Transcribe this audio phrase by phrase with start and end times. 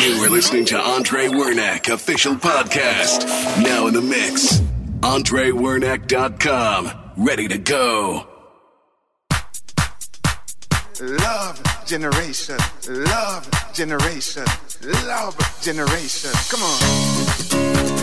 [0.00, 3.26] You were listening to Andre Wernack, official podcast.
[3.62, 4.60] Now in the mix.
[5.00, 7.12] AndreWernack.com.
[7.18, 8.26] Ready to go.
[11.02, 12.56] Love generation.
[12.88, 14.44] Love generation.
[15.06, 16.30] Love generation.
[16.48, 17.99] Come on.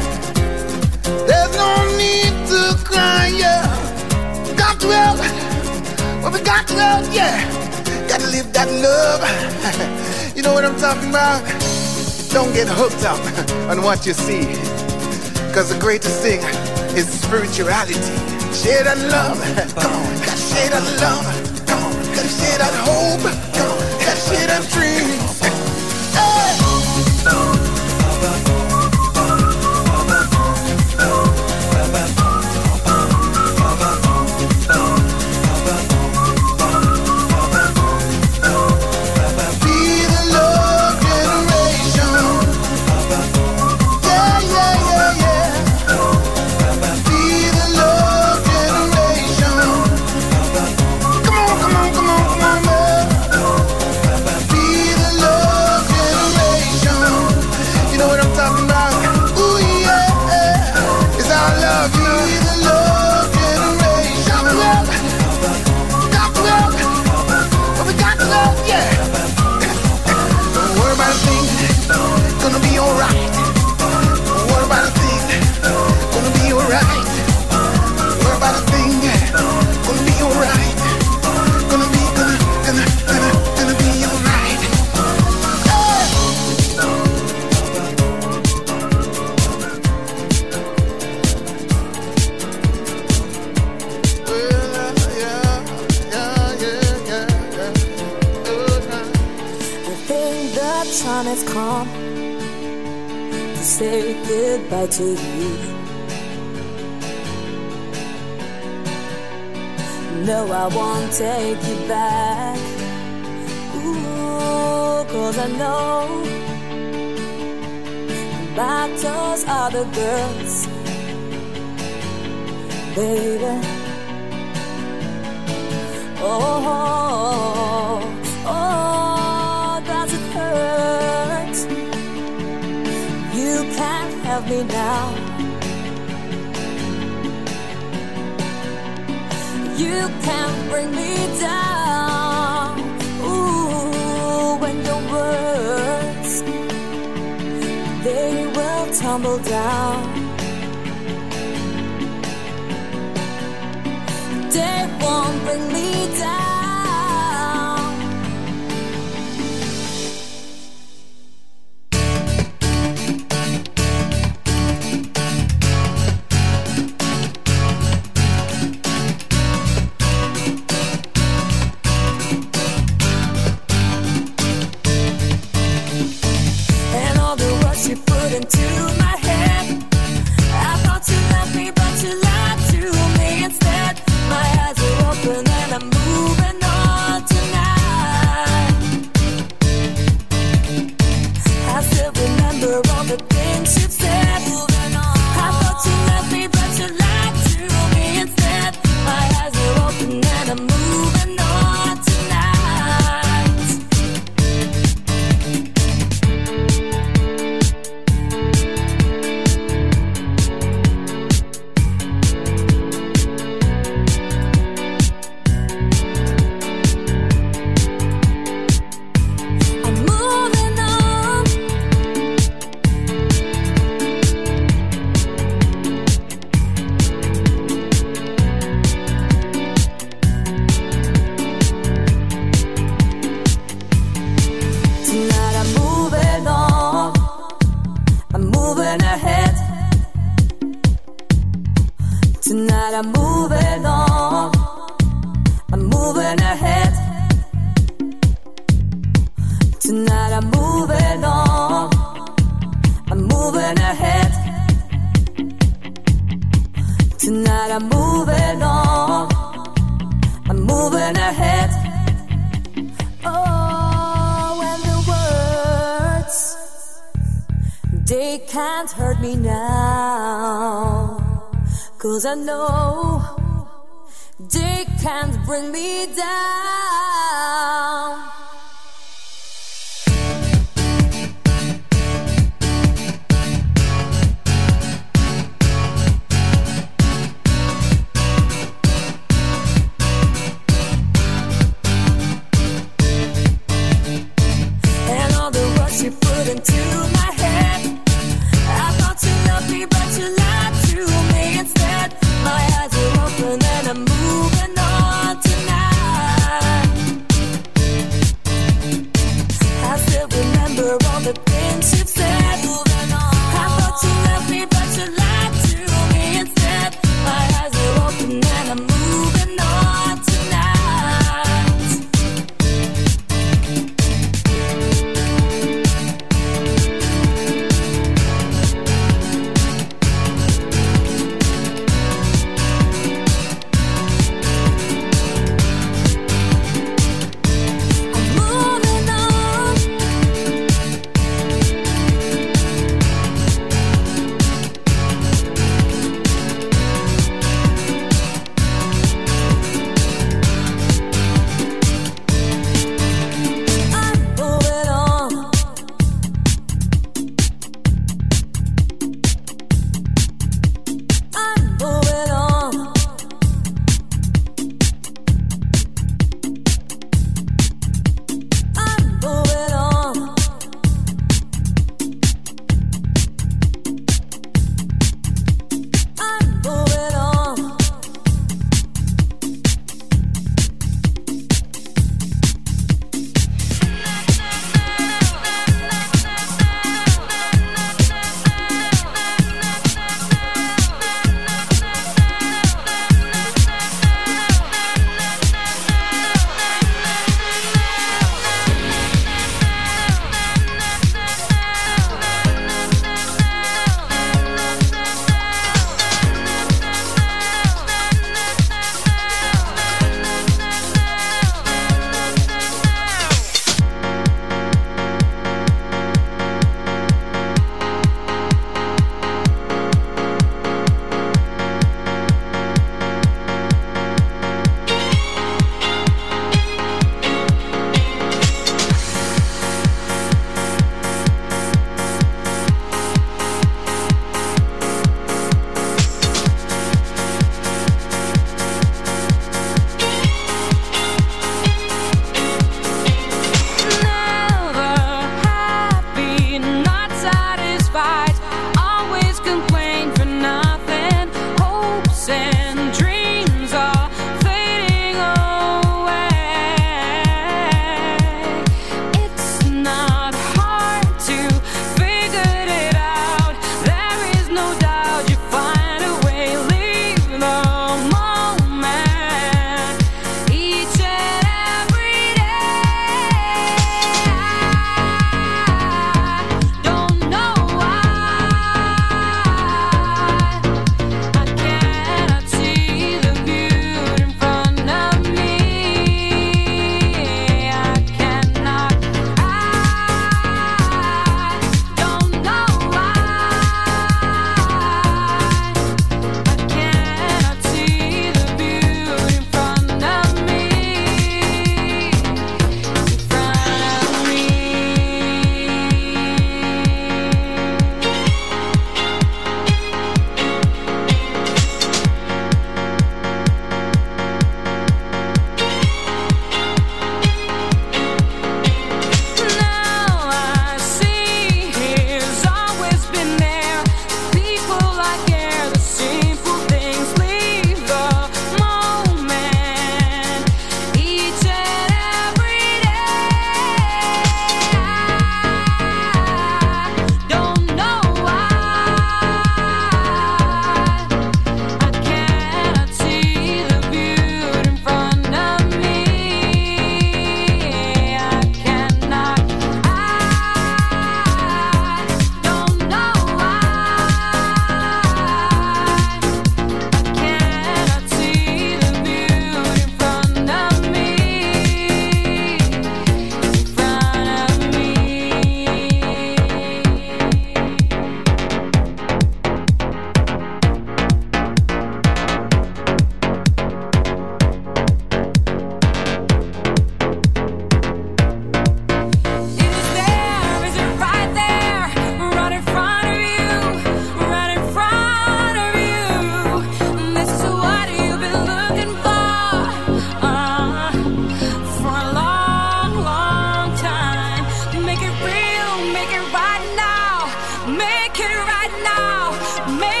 [597.81, 599.79] make it right now.
[599.79, 600.00] Make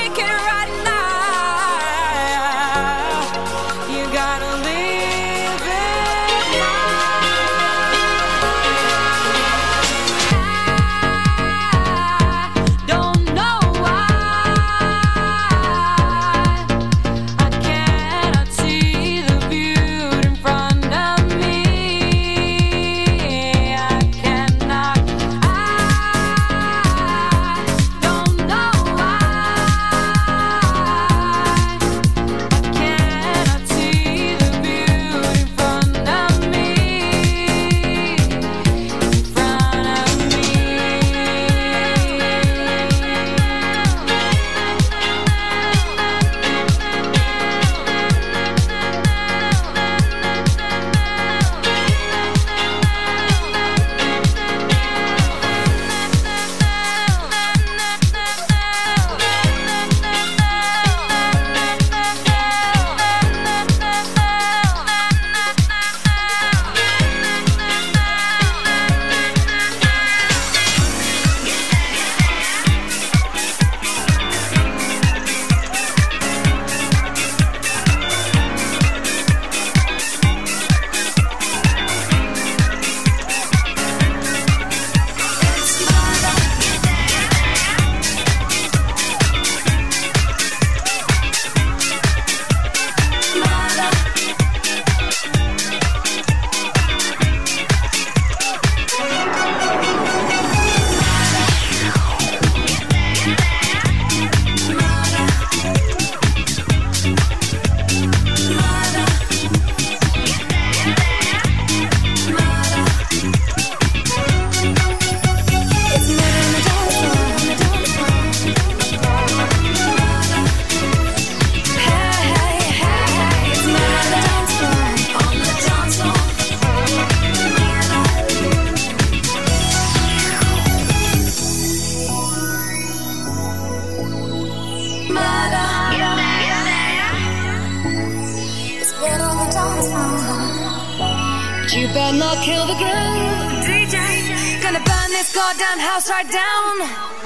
[141.73, 144.61] You better not kill the groove, DJ.
[144.61, 147.20] Gonna burn this goddamn house right down.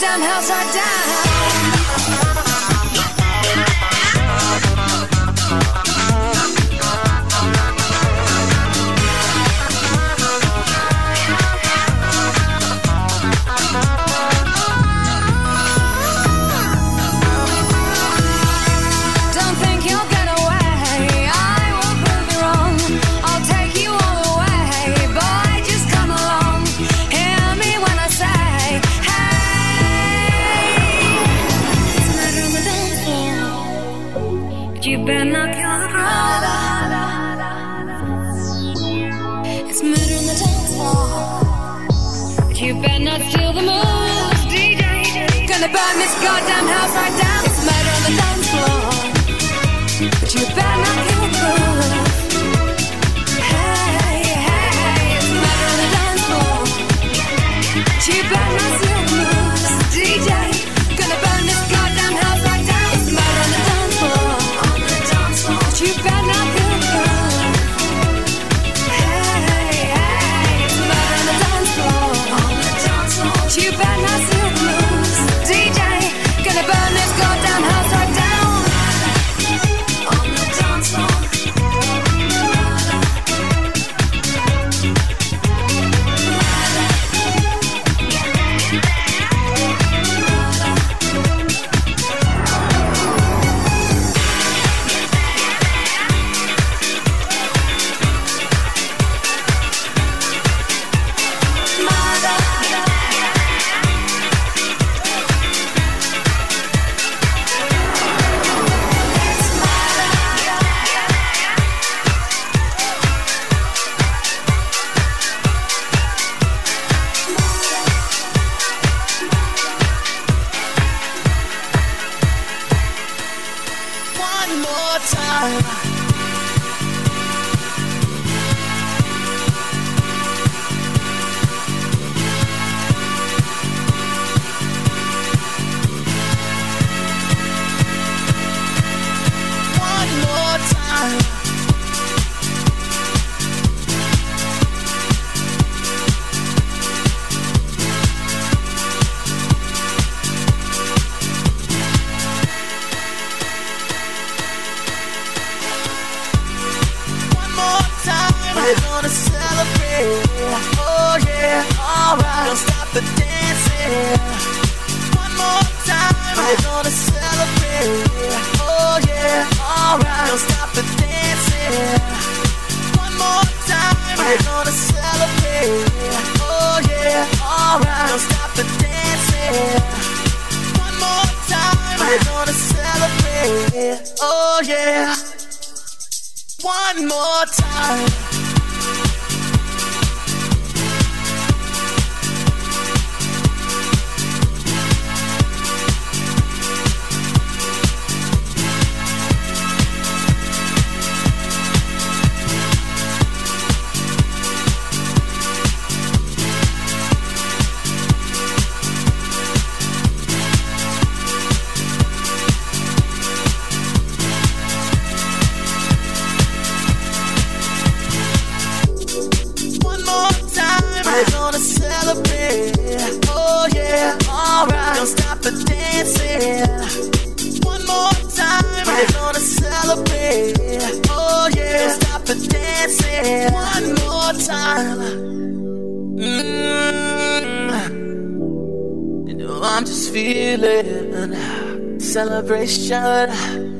[0.00, 1.25] damn house I die.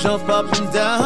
[0.00, 0.99] Jump up and down.